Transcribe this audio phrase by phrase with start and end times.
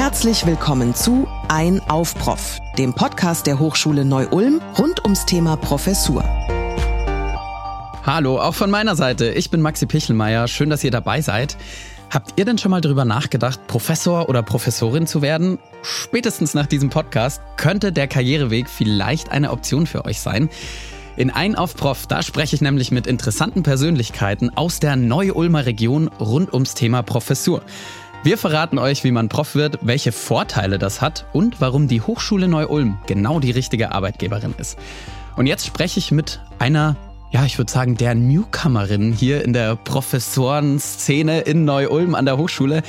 [0.00, 6.24] Herzlich willkommen zu Ein auf Prof, dem Podcast der Hochschule Neu-Ulm rund ums Thema Professur.
[8.06, 9.26] Hallo, auch von meiner Seite.
[9.26, 10.48] Ich bin Maxi Pichelmeier.
[10.48, 11.58] Schön, dass ihr dabei seid.
[12.08, 15.58] Habt ihr denn schon mal darüber nachgedacht, Professor oder Professorin zu werden?
[15.82, 20.48] Spätestens nach diesem Podcast könnte der Karriereweg vielleicht eine Option für euch sein.
[21.18, 26.08] In Ein auf Prof, da spreche ich nämlich mit interessanten Persönlichkeiten aus der Neu-Ulmer Region
[26.18, 27.60] rund ums Thema Professur.
[28.22, 32.48] Wir verraten euch, wie man Prof wird, welche Vorteile das hat und warum die Hochschule
[32.48, 34.78] Neu-Ulm genau die richtige Arbeitgeberin ist.
[35.36, 36.96] Und jetzt spreche ich mit einer
[37.32, 42.82] ja, ich würde sagen, der Newcomerin hier in der Professorenszene in Neu-Ulm an der Hochschule.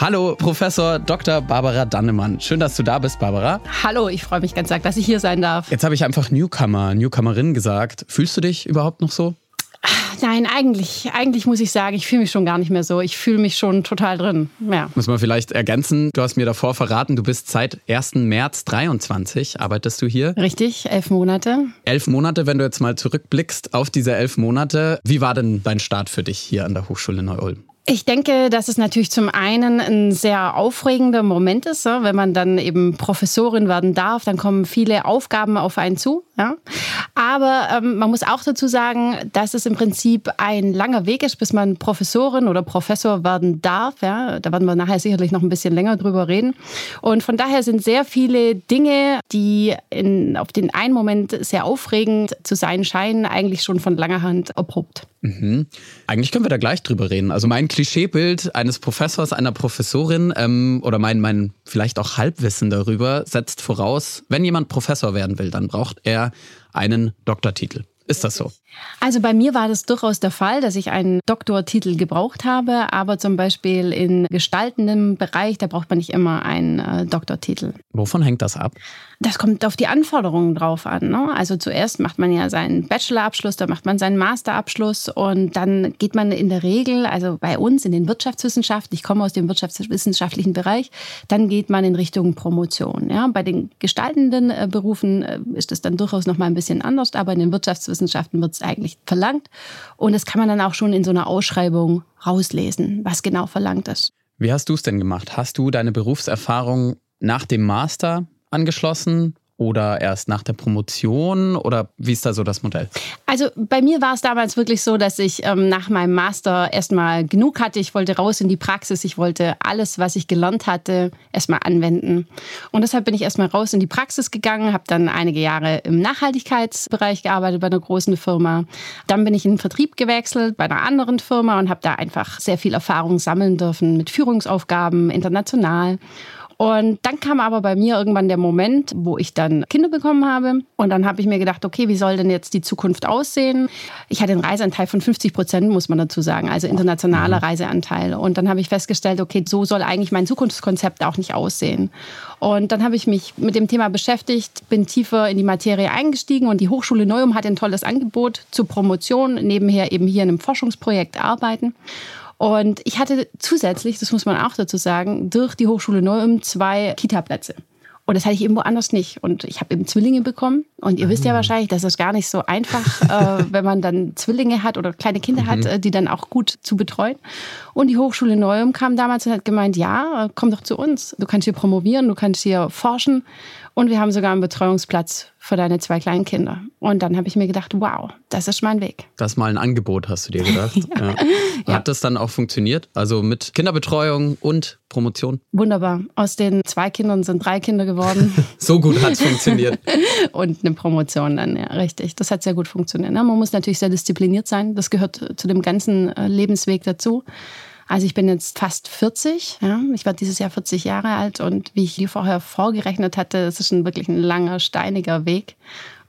[0.00, 1.42] Hallo, Professor Dr.
[1.42, 2.40] Barbara Dannemann.
[2.40, 3.60] Schön, dass du da bist, Barbara.
[3.84, 5.70] Hallo, ich freue mich ganz arg, dass ich hier sein darf.
[5.70, 8.06] Jetzt habe ich einfach Newcomer, Newcomerin gesagt.
[8.08, 9.34] Fühlst du dich überhaupt noch so?
[10.22, 13.00] Nein, eigentlich, eigentlich muss ich sagen, ich fühle mich schon gar nicht mehr so.
[13.00, 14.50] Ich fühle mich schon total drin.
[14.70, 14.90] Ja.
[14.94, 18.14] Muss man vielleicht ergänzen, du hast mir davor verraten, du bist seit 1.
[18.14, 20.34] März 23, arbeitest du hier?
[20.36, 21.66] Richtig, elf Monate.
[21.84, 25.78] Elf Monate, wenn du jetzt mal zurückblickst auf diese elf Monate, wie war denn dein
[25.78, 27.64] Start für dich hier an der Hochschule Neu-Ulm?
[27.88, 32.58] Ich denke, dass es natürlich zum einen ein sehr aufregender Moment ist, wenn man dann
[32.58, 34.24] eben Professorin werden darf.
[34.24, 36.24] Dann kommen viele Aufgaben auf einen zu.
[37.14, 41.36] Aber ähm, man muss auch dazu sagen, dass es im Prinzip ein langer Weg ist,
[41.36, 43.94] bis man Professorin oder Professor werden darf.
[44.00, 46.54] Da werden wir nachher sicherlich noch ein bisschen länger drüber reden.
[47.00, 52.36] Und von daher sind sehr viele Dinge, die in, auf den einen Moment sehr aufregend
[52.42, 55.06] zu sein scheinen, eigentlich schon von langer Hand erprobt.
[55.22, 55.66] Mhm.
[56.06, 57.30] Eigentlich können wir da gleich drüber reden.
[57.30, 63.24] Also mein Klischeebild eines Professors, einer Professorin ähm, oder mein, mein vielleicht auch Halbwissen darüber
[63.26, 66.32] setzt voraus, wenn jemand Professor werden will, dann braucht er
[66.72, 67.82] einen Doktortitel.
[68.08, 68.52] Ist das so?
[69.00, 73.18] Also bei mir war das durchaus der Fall, dass ich einen Doktortitel gebraucht habe, aber
[73.18, 77.72] zum Beispiel in gestaltendem Bereich, da braucht man nicht immer einen äh, Doktortitel.
[77.92, 78.72] Wovon hängt das ab?
[79.18, 81.08] Das kommt auf die Anforderungen drauf an.
[81.08, 81.32] Ne?
[81.34, 86.14] Also zuerst macht man ja seinen Bachelorabschluss, dann macht man seinen Masterabschluss und dann geht
[86.14, 90.52] man in der Regel, also bei uns in den Wirtschaftswissenschaften, ich komme aus dem wirtschaftswissenschaftlichen
[90.52, 90.90] Bereich,
[91.28, 93.08] dann geht man in Richtung Promotion.
[93.08, 93.26] Ja?
[93.28, 97.14] Bei den gestaltenden äh, Berufen äh, ist das dann durchaus noch mal ein bisschen anders,
[97.14, 99.48] aber in den Wirtschaftswissenschaften wird es eigentlich verlangt.
[99.96, 103.88] Und das kann man dann auch schon in so einer Ausschreibung rauslesen, was genau verlangt
[103.88, 104.12] ist.
[104.38, 105.36] Wie hast du es denn gemacht?
[105.36, 112.12] Hast du deine Berufserfahrung nach dem Master angeschlossen oder erst nach der Promotion oder wie
[112.12, 112.88] ist da so das Modell?
[113.24, 117.26] Also bei mir war es damals wirklich so, dass ich ähm, nach meinem Master erstmal
[117.26, 117.78] genug hatte.
[117.78, 119.04] Ich wollte raus in die Praxis.
[119.04, 122.26] Ich wollte alles, was ich gelernt hatte, erstmal anwenden.
[122.70, 126.00] Und deshalb bin ich erstmal raus in die Praxis gegangen, habe dann einige Jahre im
[126.00, 128.64] Nachhaltigkeitsbereich gearbeitet bei einer großen Firma.
[129.06, 132.40] Dann bin ich in den Vertrieb gewechselt bei einer anderen Firma und habe da einfach
[132.40, 135.98] sehr viel Erfahrung sammeln dürfen mit Führungsaufgaben international.
[136.58, 140.60] Und dann kam aber bei mir irgendwann der Moment, wo ich dann Kinder bekommen habe.
[140.76, 143.68] Und dann habe ich mir gedacht, okay, wie soll denn jetzt die Zukunft aussehen?
[144.08, 147.44] Ich hatte einen Reiseanteil von 50 Prozent, muss man dazu sagen, also internationaler mhm.
[147.44, 148.14] Reiseanteil.
[148.14, 151.90] Und dann habe ich festgestellt, okay, so soll eigentlich mein Zukunftskonzept auch nicht aussehen.
[152.38, 156.48] Und dann habe ich mich mit dem Thema beschäftigt, bin tiefer in die Materie eingestiegen
[156.48, 160.38] und die Hochschule Neum hat ein tolles Angebot zur Promotion, nebenher eben hier in einem
[160.38, 161.74] Forschungsprojekt arbeiten.
[162.38, 166.94] Und ich hatte zusätzlich, das muss man auch dazu sagen, durch die Hochschule Neu-Ulm zwei
[166.96, 167.54] Kita-Plätze.
[168.06, 169.22] Und das hatte ich irgendwo anders nicht.
[169.24, 170.64] Und ich habe eben Zwillinge bekommen.
[170.76, 171.34] Und ihr wisst ja ah.
[171.34, 175.18] wahrscheinlich, das ist gar nicht so einfach, äh, wenn man dann Zwillinge hat oder kleine
[175.18, 175.46] Kinder mhm.
[175.48, 177.16] hat, äh, die dann auch gut zu betreuen.
[177.74, 181.16] Und die Hochschule Neum kam damals und hat gemeint, ja, komm doch zu uns.
[181.18, 183.24] Du kannst hier promovieren, du kannst hier forschen.
[183.78, 186.62] Und wir haben sogar einen Betreuungsplatz für deine zwei kleinen Kinder.
[186.78, 189.04] Und dann habe ich mir gedacht, wow, das ist mein Weg.
[189.18, 190.76] Das ist mal ein Angebot, hast du dir gedacht.
[190.98, 191.14] ja.
[191.66, 191.74] Ja.
[191.74, 192.88] Hat das dann auch funktioniert?
[192.94, 195.42] Also mit Kinderbetreuung und Promotion?
[195.52, 196.00] Wunderbar.
[196.14, 198.32] Aus den zwei Kindern sind drei Kinder geworden.
[198.58, 199.78] so gut hat es funktioniert.
[200.32, 202.16] und eine Promotion dann, ja, richtig.
[202.16, 203.12] Das hat sehr gut funktioniert.
[203.12, 204.74] Man muss natürlich sehr diszipliniert sein.
[204.74, 207.24] Das gehört zu dem ganzen äh, Lebensweg dazu.
[207.88, 209.58] Also ich bin jetzt fast 40.
[209.60, 209.80] Ja.
[209.94, 213.60] Ich war dieses Jahr 40 Jahre alt und wie ich dir vorher vorgerechnet hatte, es
[213.60, 215.56] ist schon wirklich ein langer, steiniger Weg.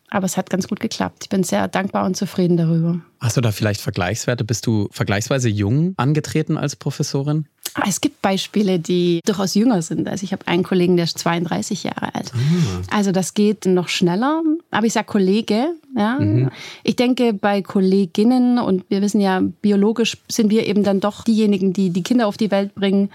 [0.10, 1.24] Aber es hat ganz gut geklappt.
[1.24, 3.02] Ich bin sehr dankbar und zufrieden darüber.
[3.20, 4.46] Hast du da vielleicht Vergleichswerte?
[4.46, 7.46] Bist du vergleichsweise jung angetreten als Professorin?
[7.86, 10.08] Es gibt Beispiele, die durchaus jünger sind.
[10.08, 12.32] Also ich habe einen Kollegen, der ist 32 Jahre alt.
[12.34, 12.98] Ah.
[12.98, 14.42] Also das geht noch schneller.
[14.72, 15.70] Aber ich sage Kollege.
[15.96, 16.20] Ja.
[16.20, 16.50] Mhm.
[16.84, 21.74] Ich denke bei Kolleginnen und wir wissen ja, biologisch sind wir eben dann doch diejenigen,
[21.74, 23.10] die die Kinder auf die Welt bringen.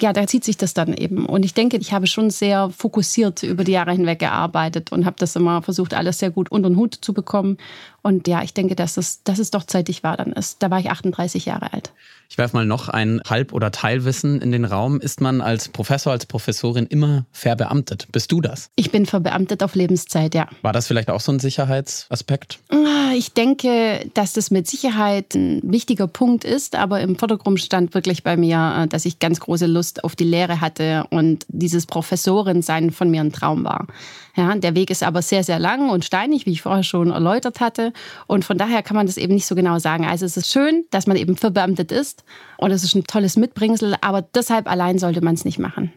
[0.00, 1.26] Ja, da zieht sich das dann eben.
[1.26, 5.16] Und ich denke, ich habe schon sehr fokussiert über die Jahre hinweg gearbeitet und habe
[5.18, 7.58] das immer versucht, alles sehr gut unter den Hut zu bekommen
[8.04, 10.62] Und ja, ich denke, dass es, dass es doch zeitig war dann ist.
[10.62, 11.90] Da war ich 38 Jahre alt.
[12.28, 15.00] Ich werfe mal noch ein Halb- oder Teilwissen in den Raum.
[15.00, 18.08] Ist man als Professor, als Professorin immer verbeamtet?
[18.12, 18.68] Bist du das?
[18.76, 20.48] Ich bin verbeamtet auf Lebenszeit, ja.
[20.60, 22.58] War das vielleicht auch so ein Sicherheitsaspekt?
[22.68, 27.94] Ah, ich denke, dass das mit Sicherheit ein wichtiger Punkt ist, aber im Vordergrund stand
[27.94, 31.86] wirklich bei mir, äh, dass ich ganz große Lust auf die Lehre hatte und dieses
[31.86, 33.86] Professorin-Sein von mir ein Traum war.
[34.36, 37.60] Ja, der Weg ist aber sehr, sehr lang und steinig, wie ich vorher schon erläutert
[37.60, 37.92] hatte.
[38.26, 40.04] Und von daher kann man das eben nicht so genau sagen.
[40.06, 42.24] Also es ist schön, dass man eben verbeamtet ist
[42.58, 45.92] und es ist ein tolles Mitbringsel, aber deshalb allein sollte man es nicht machen.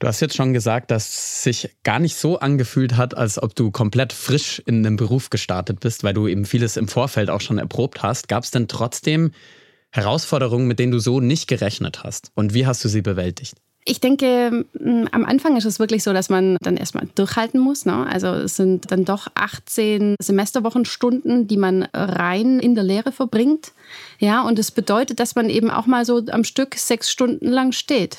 [0.00, 3.56] Du hast jetzt schon gesagt, dass es sich gar nicht so angefühlt hat, als ob
[3.56, 7.40] du komplett frisch in den Beruf gestartet bist, weil du eben vieles im Vorfeld auch
[7.40, 8.28] schon erprobt hast.
[8.28, 9.32] Gab es denn trotzdem
[9.90, 12.30] Herausforderungen, mit denen du so nicht gerechnet hast?
[12.36, 13.56] Und wie hast du sie bewältigt?
[13.84, 14.66] Ich denke,
[15.12, 17.86] am Anfang ist es wirklich so, dass man dann erstmal durchhalten muss.
[17.86, 18.06] Ne?
[18.06, 23.72] Also es sind dann doch 18 Semesterwochenstunden, die man rein in der Lehre verbringt.
[24.18, 27.70] Ja, und das bedeutet, dass man eben auch mal so am Stück sechs Stunden lang
[27.70, 28.16] steht.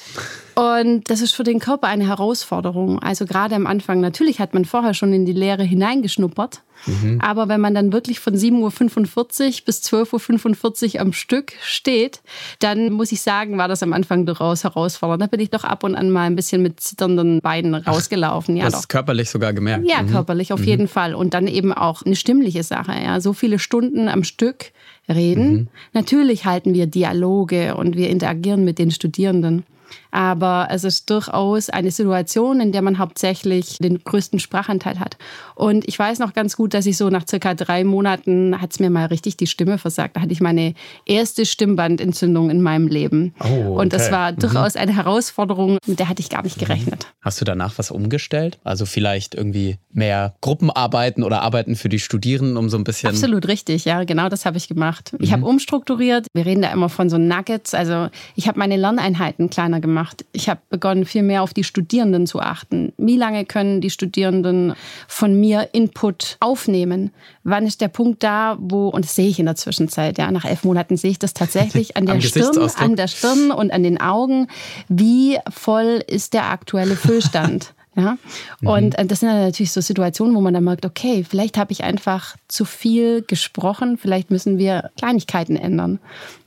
[0.55, 2.99] Und das ist für den Körper eine Herausforderung.
[2.99, 6.61] Also gerade am Anfang, natürlich hat man vorher schon in die Lehre hineingeschnuppert.
[6.85, 7.19] Mhm.
[7.21, 12.21] Aber wenn man dann wirklich von 7.45 Uhr bis 12.45 Uhr am Stück steht,
[12.59, 15.21] dann muss ich sagen, war das am Anfang durchaus herausfordernd.
[15.21, 18.55] Da bin ich doch ab und an mal ein bisschen mit zitternden Beinen rausgelaufen.
[18.55, 19.85] Ja, das ist körperlich sogar gemerkt.
[19.87, 20.11] Ja, mhm.
[20.11, 20.67] körperlich auf mhm.
[20.67, 21.15] jeden Fall.
[21.15, 22.93] Und dann eben auch eine stimmliche Sache.
[22.93, 24.71] Ja, so viele Stunden am Stück
[25.09, 25.51] reden.
[25.51, 25.67] Mhm.
[25.93, 29.63] Natürlich halten wir Dialoge und wir interagieren mit den Studierenden.
[30.11, 35.17] Aber es ist durchaus eine Situation, in der man hauptsächlich den größten Sprachanteil hat.
[35.55, 38.79] Und ich weiß noch ganz gut, dass ich so nach circa drei Monaten hat es
[38.79, 40.15] mir mal richtig die Stimme versagt.
[40.15, 40.73] Da hatte ich meine
[41.05, 43.33] erste Stimmbandentzündung in meinem Leben.
[43.39, 43.67] Oh, okay.
[43.67, 44.37] Und das war mhm.
[44.37, 47.07] durchaus eine Herausforderung, mit der hatte ich gar nicht gerechnet.
[47.21, 48.57] Hast du danach was umgestellt?
[48.63, 53.09] Also vielleicht irgendwie mehr Gruppenarbeiten oder Arbeiten für die Studierenden, um so ein bisschen.
[53.09, 55.13] Absolut richtig, ja, genau das habe ich gemacht.
[55.19, 55.33] Ich mhm.
[55.33, 56.27] habe umstrukturiert.
[56.33, 57.73] Wir reden da immer von so Nuggets.
[57.73, 60.25] Also ich habe meine Lerneinheiten kleiner gemacht gemacht.
[60.31, 62.93] Ich habe begonnen, viel mehr auf die Studierenden zu achten.
[62.97, 64.73] Wie lange können die Studierenden
[65.07, 67.11] von mir Input aufnehmen?
[67.43, 70.45] Wann ist der Punkt da, wo, und das sehe ich in der Zwischenzeit, ja, nach
[70.45, 73.99] elf Monaten sehe ich das tatsächlich an der Stirn, an der Stirn und an den
[73.99, 74.47] Augen.
[74.87, 77.73] Wie voll ist der aktuelle Füllstand?
[77.99, 78.17] Ja?
[78.63, 79.07] Und mhm.
[79.07, 82.35] das sind dann natürlich so Situationen, wo man dann merkt, okay, vielleicht habe ich einfach
[82.47, 85.99] zu viel gesprochen, vielleicht müssen wir Kleinigkeiten ändern.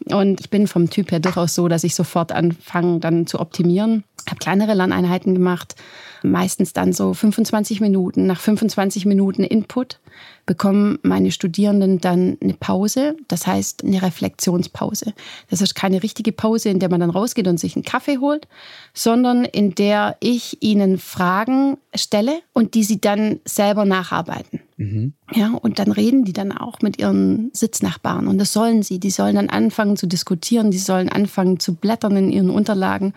[0.07, 4.05] Und ich bin vom Typ her durchaus so, dass ich sofort anfange, dann zu optimieren.
[4.29, 5.75] Habe kleinere Lerneinheiten gemacht,
[6.23, 8.27] meistens dann so 25 Minuten.
[8.27, 9.99] Nach 25 Minuten Input
[10.47, 15.13] bekommen meine Studierenden dann eine Pause, das heißt eine Reflexionspause.
[15.51, 18.49] Das ist keine richtige Pause, in der man dann rausgeht und sich einen Kaffee holt,
[18.95, 24.61] sondern in der ich ihnen Fragen stelle und die sie dann selber nacharbeiten.
[24.77, 25.15] Mhm.
[25.33, 28.27] Ja, und dann reden die dann auch mit ihren Sitznachbarn.
[28.27, 28.99] Und das sollen sie.
[28.99, 33.15] Die sollen dann anfangen zu diskutieren, die sollen anfangen zu blättern in ihren Unterlagen.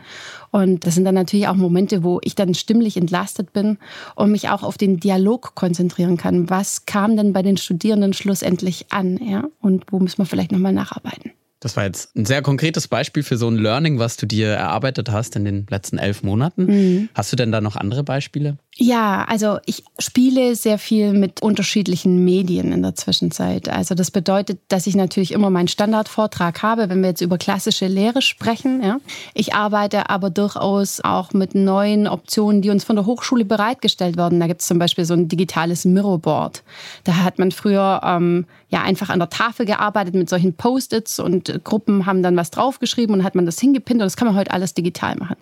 [0.51, 3.77] Und das sind dann natürlich auch Momente, wo ich dann stimmlich entlastet bin
[4.15, 6.49] und mich auch auf den Dialog konzentrieren kann.
[6.49, 9.17] Was kam denn bei den Studierenden schlussendlich an?
[9.17, 9.45] Ja?
[9.61, 11.31] Und wo müssen wir vielleicht nochmal nacharbeiten?
[11.65, 15.09] Das war jetzt ein sehr konkretes Beispiel für so ein Learning, was du dir erarbeitet
[15.09, 16.65] hast in den letzten elf Monaten.
[16.65, 17.09] Mhm.
[17.15, 18.57] Hast du denn da noch andere Beispiele?
[18.77, 23.69] Ja, also ich spiele sehr viel mit unterschiedlichen Medien in der Zwischenzeit.
[23.69, 27.87] Also das bedeutet, dass ich natürlich immer meinen Standardvortrag habe, wenn wir jetzt über klassische
[27.87, 28.83] Lehre sprechen.
[28.83, 28.97] Ja.
[29.33, 34.41] Ich arbeite aber durchaus auch mit neuen Optionen, die uns von der Hochschule bereitgestellt werden.
[34.41, 36.61] Da gibt es zum Beispiel so ein digitales Mirrorboard.
[37.05, 41.63] Da hat man früher ähm, ja einfach an der Tafel gearbeitet mit solchen Post-its und
[41.63, 44.51] Gruppen haben dann was draufgeschrieben und hat man das hingepinnt und das kann man heute
[44.51, 45.37] alles digital machen.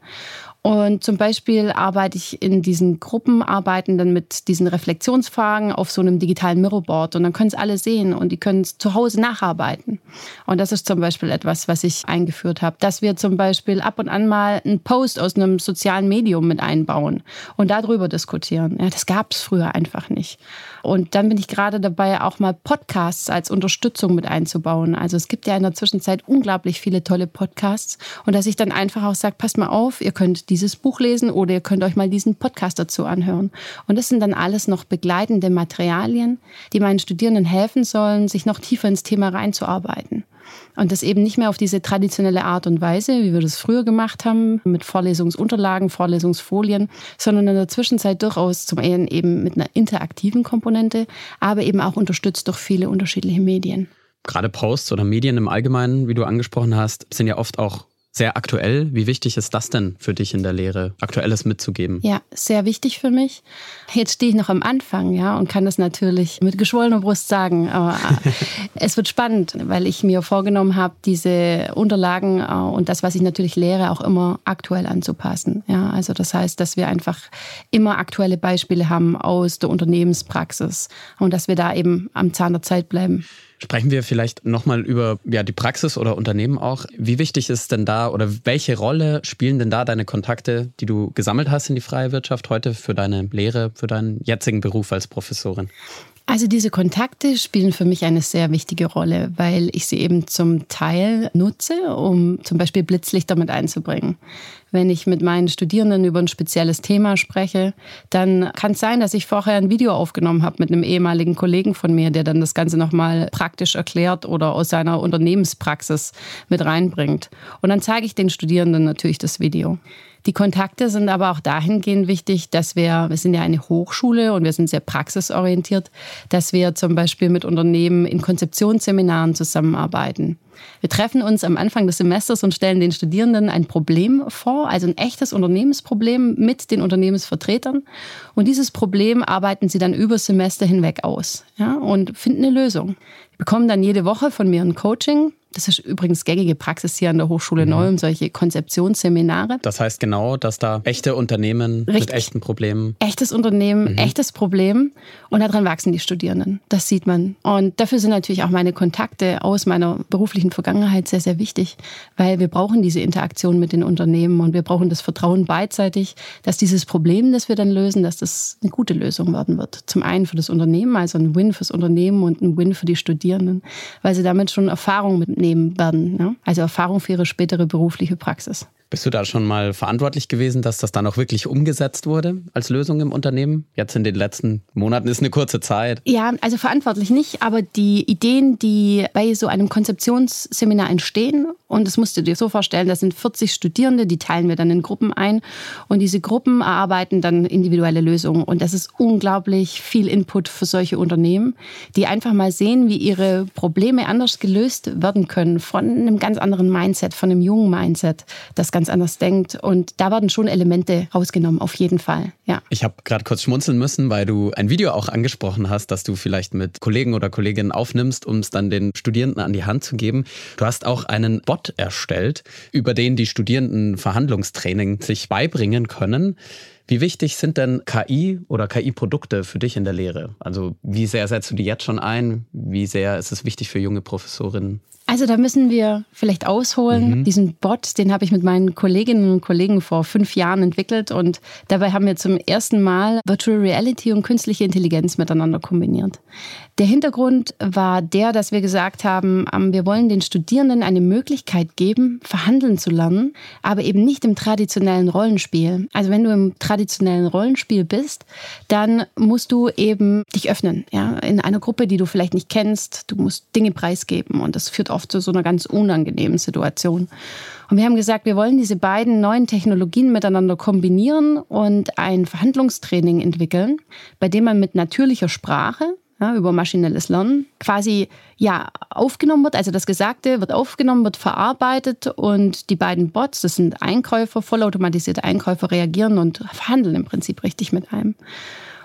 [0.65, 6.19] Und zum Beispiel arbeite ich in diesen Gruppenarbeiten dann mit diesen Reflexionsfragen auf so einem
[6.19, 9.99] digitalen Mirrorboard und dann können es alle sehen und die können es zu Hause nacharbeiten.
[10.45, 13.99] Und das ist zum Beispiel etwas, was ich eingeführt habe, dass wir zum Beispiel ab
[13.99, 17.23] und an mal einen Post aus einem sozialen Medium mit einbauen
[17.57, 18.77] und darüber diskutieren.
[18.79, 20.39] Ja, das gab es früher einfach nicht.
[20.83, 24.95] Und dann bin ich gerade dabei, auch mal Podcasts als Unterstützung mit einzubauen.
[24.95, 28.73] Also es gibt ja in der Zwischenzeit unglaublich viele tolle Podcasts und dass ich dann
[28.73, 31.95] einfach auch sage, passt mal auf, ihr könnt dieses Buch lesen oder ihr könnt euch
[31.95, 33.49] mal diesen Podcast dazu anhören.
[33.87, 36.37] Und das sind dann alles noch begleitende Materialien,
[36.73, 40.22] die meinen Studierenden helfen sollen, sich noch tiefer ins Thema reinzuarbeiten.
[40.75, 43.83] Und das eben nicht mehr auf diese traditionelle Art und Weise, wie wir das früher
[43.83, 49.67] gemacht haben, mit Vorlesungsunterlagen, Vorlesungsfolien, sondern in der Zwischenzeit durchaus zum einen eben mit einer
[49.73, 51.07] interaktiven Komponente,
[51.39, 53.87] aber eben auch unterstützt durch viele unterschiedliche Medien.
[54.23, 58.37] Gerade Posts oder Medien im Allgemeinen, wie du angesprochen hast, sind ja oft auch sehr
[58.37, 58.93] aktuell.
[58.93, 61.99] Wie wichtig ist das denn für dich in der Lehre, Aktuelles mitzugeben?
[62.03, 63.41] Ja, sehr wichtig für mich.
[63.91, 67.69] Jetzt stehe ich noch am Anfang, ja, und kann das natürlich mit geschwollener Brust sagen.
[67.69, 68.29] Aber äh,
[68.75, 73.23] es wird spannend, weil ich mir vorgenommen habe, diese Unterlagen äh, und das, was ich
[73.23, 75.63] natürlich lehre, auch immer aktuell anzupassen.
[75.65, 77.19] Ja, also das heißt, dass wir einfach
[77.71, 82.61] immer aktuelle Beispiele haben aus der Unternehmenspraxis und dass wir da eben am Zahn der
[82.61, 83.25] Zeit bleiben.
[83.63, 86.85] Sprechen wir vielleicht nochmal über ja, die Praxis oder Unternehmen auch.
[86.97, 91.11] Wie wichtig ist denn da oder welche Rolle spielen denn da deine Kontakte, die du
[91.11, 95.07] gesammelt hast in die freie Wirtschaft heute für deine Lehre, für deinen jetzigen Beruf als
[95.07, 95.69] Professorin?
[96.25, 100.67] Also diese Kontakte spielen für mich eine sehr wichtige Rolle, weil ich sie eben zum
[100.69, 104.15] Teil nutze, um zum Beispiel Blitzlichter mit einzubringen.
[104.71, 107.73] Wenn ich mit meinen Studierenden über ein spezielles Thema spreche,
[108.09, 111.75] dann kann es sein, dass ich vorher ein Video aufgenommen habe mit einem ehemaligen Kollegen
[111.75, 116.13] von mir, der dann das Ganze nochmal praktisch erklärt oder aus seiner Unternehmenspraxis
[116.47, 117.29] mit reinbringt.
[117.61, 119.77] Und dann zeige ich den Studierenden natürlich das Video.
[120.25, 124.43] Die Kontakte sind aber auch dahingehend wichtig, dass wir, wir sind ja eine Hochschule und
[124.43, 125.91] wir sind sehr praxisorientiert,
[126.29, 130.37] dass wir zum Beispiel mit Unternehmen in Konzeptionsseminaren zusammenarbeiten.
[130.81, 134.87] Wir treffen uns am Anfang des Semesters und stellen den Studierenden ein Problem vor, also
[134.87, 137.83] ein echtes Unternehmensproblem mit den Unternehmensvertretern.
[138.35, 142.95] Und dieses Problem arbeiten sie dann über Semester hinweg aus ja, und finden eine Lösung.
[143.33, 147.11] Die bekommen dann jede Woche von mir ein Coaching das ist übrigens gängige Praxis hier
[147.11, 147.71] an der Hochschule mhm.
[147.71, 149.59] Neum, solche Konzeptionsseminare.
[149.61, 152.07] Das heißt genau, dass da echte Unternehmen Richtig.
[152.07, 152.95] mit echten Problemen.
[152.99, 153.97] Echtes Unternehmen, mhm.
[153.97, 154.91] echtes Problem.
[155.29, 156.59] Und daran wachsen die Studierenden.
[156.69, 157.35] Das sieht man.
[157.43, 161.75] Und dafür sind natürlich auch meine Kontakte aus meiner beruflichen Vergangenheit sehr, sehr wichtig,
[162.15, 166.57] weil wir brauchen diese Interaktion mit den Unternehmen und wir brauchen das Vertrauen beidseitig, dass
[166.57, 169.79] dieses Problem, das wir dann lösen, dass das eine gute Lösung werden wird.
[169.87, 172.95] Zum einen für das Unternehmen, also ein Win fürs Unternehmen und ein Win für die
[172.95, 173.61] Studierenden,
[174.01, 176.15] weil sie damit schon Erfahrung mit mitnehmen werden.
[176.17, 176.35] Ne?
[176.43, 178.67] Also Erfahrung für ihre spätere berufliche Praxis.
[178.93, 182.69] Bist du da schon mal verantwortlich gewesen, dass das dann auch wirklich umgesetzt wurde als
[182.69, 183.65] Lösung im Unternehmen?
[183.73, 185.99] Jetzt in den letzten Monaten ist eine kurze Zeit.
[186.05, 189.67] Ja, also verantwortlich nicht, aber die Ideen, die bei so einem
[190.33, 194.47] Konzeptionsseminar entstehen, und das musst du dir so vorstellen, das sind 40 Studierende, die teilen
[194.47, 195.41] wir dann in Gruppen ein
[195.87, 198.43] und diese Gruppen erarbeiten dann individuelle Lösungen.
[198.43, 201.55] Und das ist unglaublich viel Input für solche Unternehmen,
[201.95, 206.69] die einfach mal sehen, wie ihre Probleme anders gelöst werden können von einem ganz anderen
[206.69, 208.25] Mindset, von einem jungen Mindset,
[208.55, 209.55] das ganz ganz anders denkt.
[209.55, 212.33] Und da werden schon Elemente rausgenommen, auf jeden Fall.
[212.45, 212.61] Ja.
[212.69, 216.17] Ich habe gerade kurz schmunzeln müssen, weil du ein Video auch angesprochen hast, das du
[216.17, 219.95] vielleicht mit Kollegen oder Kolleginnen aufnimmst, um es dann den Studierenden an die Hand zu
[219.95, 220.22] geben.
[220.57, 226.37] Du hast auch einen Bot erstellt, über den die Studierenden Verhandlungstraining sich beibringen können.
[226.87, 230.35] Wie wichtig sind denn KI oder KI-Produkte für dich in der Lehre?
[230.39, 232.45] Also wie sehr setzt du die jetzt schon ein?
[232.51, 234.81] Wie sehr ist es wichtig für junge Professorinnen?
[235.13, 237.19] Also da müssen wir vielleicht ausholen.
[237.19, 237.23] Mhm.
[237.23, 241.39] Diesen Bot, den habe ich mit meinen Kolleginnen und Kollegen vor fünf Jahren entwickelt und
[241.67, 246.19] dabei haben wir zum ersten Mal Virtual Reality und künstliche Intelligenz miteinander kombiniert.
[246.79, 251.75] Der Hintergrund war der, dass wir gesagt haben, ähm, wir wollen den Studierenden eine Möglichkeit
[251.75, 255.87] geben, verhandeln zu lernen, aber eben nicht im traditionellen Rollenspiel.
[255.93, 258.25] Also wenn du im traditionellen Rollenspiel bist,
[258.67, 263.11] dann musst du eben dich öffnen, ja, in einer Gruppe, die du vielleicht nicht kennst.
[263.11, 267.07] Du musst Dinge preisgeben und das führt oft zu so einer ganz unangenehmen Situation.
[267.69, 273.19] Und wir haben gesagt, wir wollen diese beiden neuen Technologien miteinander kombinieren und ein Verhandlungstraining
[273.19, 273.77] entwickeln,
[274.19, 275.85] bei dem man mit natürlicher Sprache
[276.21, 278.07] ja, über maschinelles Lernen quasi
[278.37, 279.55] ja aufgenommen wird.
[279.55, 285.23] Also das Gesagte wird aufgenommen, wird verarbeitet und die beiden Bots, das sind Einkäufer, vollautomatisierte
[285.23, 288.15] Einkäufer, reagieren und verhandeln im Prinzip richtig mit einem.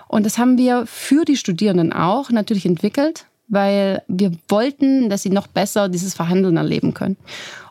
[0.07, 5.29] Und das haben wir für die Studierenden auch natürlich entwickelt, weil wir wollten, dass sie
[5.29, 7.17] noch besser dieses Verhandeln erleben können.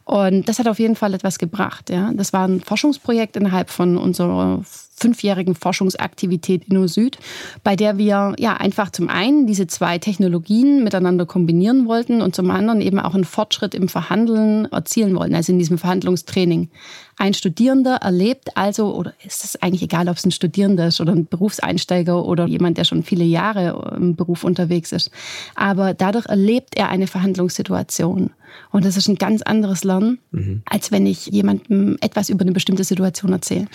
[0.04, 1.90] Und das hat auf jeden Fall etwas gebracht.
[1.90, 2.12] Ja.
[2.14, 7.18] Das war ein Forschungsprojekt innerhalb von unserer fünfjährigen Forschungsaktivität InnoSüd,
[7.62, 12.50] bei der wir ja einfach zum einen diese zwei Technologien miteinander kombinieren wollten und zum
[12.50, 16.70] anderen eben auch einen Fortschritt im Verhandeln erzielen wollten, also in diesem Verhandlungstraining.
[17.18, 21.12] Ein Studierender erlebt also, oder ist es eigentlich egal, ob es ein Studierender ist oder
[21.12, 25.10] ein Berufseinsteiger oder jemand, der schon viele Jahre im Beruf unterwegs ist,
[25.56, 28.30] aber dadurch erlebt er eine Verhandlungssituation.
[28.70, 30.62] Und das ist ein ganz anderes Lernen, mhm.
[30.64, 33.66] als wenn ich jemandem etwas über eine bestimmte Situation erzähle.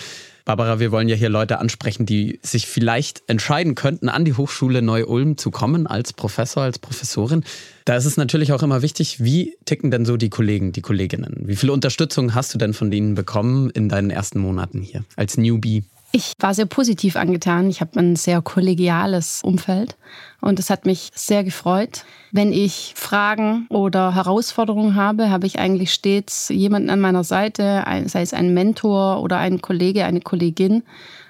[0.44, 4.82] Barbara, wir wollen ja hier Leute ansprechen, die sich vielleicht entscheiden könnten, an die Hochschule
[4.82, 7.44] Neu-Ulm zu kommen als Professor, als Professorin.
[7.86, 11.44] Da ist es natürlich auch immer wichtig, wie ticken denn so die Kollegen, die Kolleginnen?
[11.46, 15.38] Wie viel Unterstützung hast du denn von denen bekommen in deinen ersten Monaten hier als
[15.38, 15.84] Newbie?
[16.12, 17.70] Ich war sehr positiv angetan.
[17.70, 19.96] Ich habe ein sehr kollegiales Umfeld
[20.44, 22.04] Und das hat mich sehr gefreut.
[22.30, 28.20] Wenn ich Fragen oder Herausforderungen habe, habe ich eigentlich stets jemanden an meiner Seite, sei
[28.20, 30.82] es ein Mentor oder ein Kollege, eine Kollegin,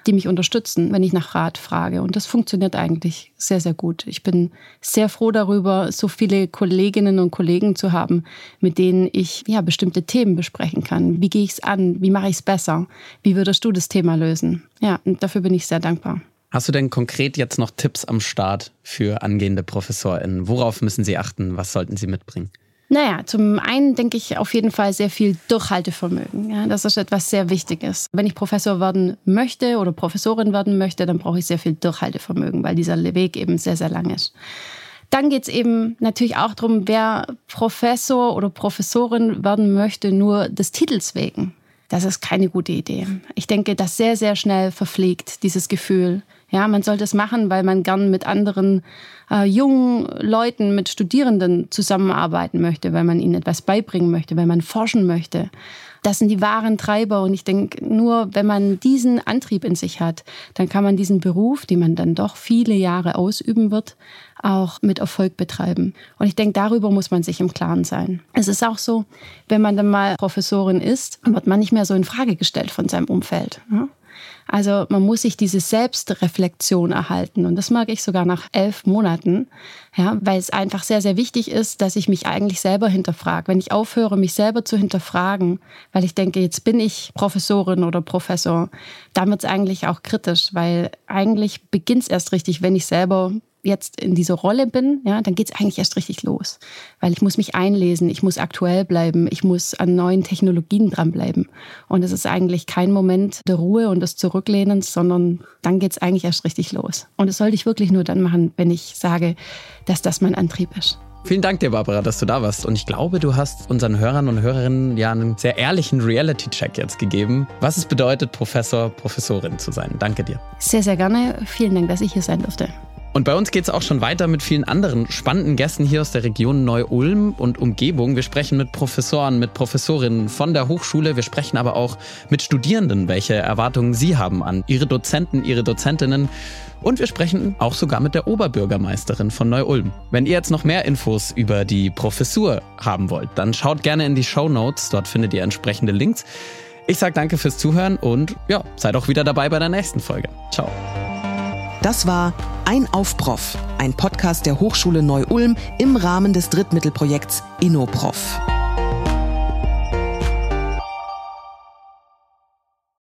[0.05, 2.01] die mich unterstützen, wenn ich nach Rat frage.
[2.01, 4.05] Und das funktioniert eigentlich sehr, sehr gut.
[4.05, 8.25] Ich bin sehr froh darüber, so viele Kolleginnen und Kollegen zu haben,
[8.59, 11.21] mit denen ich ja bestimmte Themen besprechen kann.
[11.21, 12.01] Wie gehe ich es an?
[12.01, 12.87] Wie mache ich es besser?
[13.23, 14.63] Wie würdest du das Thema lösen?
[14.81, 16.19] Ja, und dafür bin ich sehr dankbar.
[16.55, 20.47] Hast du denn konkret jetzt noch Tipps am Start für angehende ProfessorInnen?
[20.47, 21.57] Worauf müssen sie achten?
[21.57, 22.49] Was sollten sie mitbringen?
[22.87, 26.49] Naja, zum einen denke ich auf jeden Fall sehr viel Durchhaltevermögen.
[26.49, 28.07] Ja, das ist etwas sehr Wichtiges.
[28.13, 32.63] Wenn ich Professor werden möchte oder Professorin werden möchte, dann brauche ich sehr viel Durchhaltevermögen,
[32.63, 34.33] weil dieser Weg eben sehr, sehr lang ist.
[35.09, 40.71] Dann geht es eben natürlich auch darum, wer Professor oder Professorin werden möchte, nur des
[40.71, 41.53] Titels wegen.
[41.89, 43.07] Das ist keine gute Idee.
[43.35, 46.23] Ich denke, das sehr, sehr schnell verfliegt, dieses Gefühl.
[46.49, 48.83] Ja, man sollte es machen, weil man gern mit anderen
[49.31, 54.61] äh, jungen Leuten, mit Studierenden zusammenarbeiten möchte, weil man ihnen etwas beibringen möchte, weil man
[54.61, 55.49] forschen möchte.
[56.05, 57.23] Das sind die wahren Treiber.
[57.23, 60.23] Und ich denke, nur wenn man diesen Antrieb in sich hat,
[60.53, 63.97] dann kann man diesen Beruf, den man dann doch viele Jahre ausüben wird,
[64.43, 65.95] auch mit Erfolg betreiben.
[66.19, 68.21] Und ich denke, darüber muss man sich im Klaren sein.
[68.33, 69.05] Es ist auch so,
[69.49, 72.87] wenn man dann mal Professorin ist, wird man nicht mehr so in Frage gestellt von
[72.87, 73.61] seinem Umfeld.
[73.71, 73.87] Ja?
[74.47, 77.45] Also man muss sich diese Selbstreflexion erhalten.
[77.45, 79.47] Und das mag ich sogar nach elf Monaten,
[79.95, 83.47] ja, weil es einfach sehr, sehr wichtig ist, dass ich mich eigentlich selber hinterfrage.
[83.47, 85.59] Wenn ich aufhöre, mich selber zu hinterfragen,
[85.91, 88.69] weil ich denke, jetzt bin ich Professorin oder Professor,
[89.13, 93.31] dann wird es eigentlich auch kritisch, weil eigentlich beginnt es erst richtig, wenn ich selber
[93.65, 96.59] jetzt in dieser Rolle bin, ja, dann geht es eigentlich erst richtig los.
[96.99, 101.49] Weil ich muss mich einlesen, ich muss aktuell bleiben, ich muss an neuen Technologien dranbleiben.
[101.87, 105.97] Und es ist eigentlich kein Moment der Ruhe und des Zurücklehnens, sondern dann geht es
[105.97, 107.07] eigentlich erst richtig los.
[107.17, 109.35] Und das sollte ich wirklich nur dann machen, wenn ich sage,
[109.85, 110.99] dass das mein Antrieb ist.
[111.25, 112.67] Vielen Dank dir, Barbara, dass du da warst.
[112.67, 116.99] Und ich glaube, du hast unseren Hörern und Hörerinnen ja einen sehr ehrlichen Reality-Check jetzt
[116.99, 119.95] gegeben, was es bedeutet, Professor, Professorin zu sein.
[119.97, 120.39] Danke dir.
[120.59, 121.39] Sehr, sehr gerne.
[121.47, 122.69] Vielen Dank, dass ich hier sein durfte.
[123.15, 126.11] Und bei uns geht es auch schon weiter mit vielen anderen spannenden Gästen hier aus
[126.11, 128.17] der Region Neu-Ulm und Umgebung.
[128.17, 131.15] Wir sprechen mit Professoren, mit Professorinnen von der Hochschule.
[131.15, 131.97] Wir sprechen aber auch
[132.29, 136.27] mit Studierenden, welche Erwartungen sie haben an ihre Dozenten, ihre Dozentinnen.
[136.81, 139.93] Und wir sprechen auch sogar mit der Oberbürgermeisterin von Neu-Ulm.
[140.11, 144.15] Wenn ihr jetzt noch mehr Infos über die Professur haben wollt, dann schaut gerne in
[144.15, 144.89] die Show Notes.
[144.89, 146.25] Dort findet ihr entsprechende Links.
[146.85, 150.27] Ich sage danke fürs Zuhören und ja, seid auch wieder dabei bei der nächsten Folge.
[150.51, 150.69] Ciao.
[151.81, 152.33] Das war
[152.65, 158.39] Ein Aufprof, ein Podcast der Hochschule Neu-Ulm im Rahmen des Drittmittelprojekts InnoProf.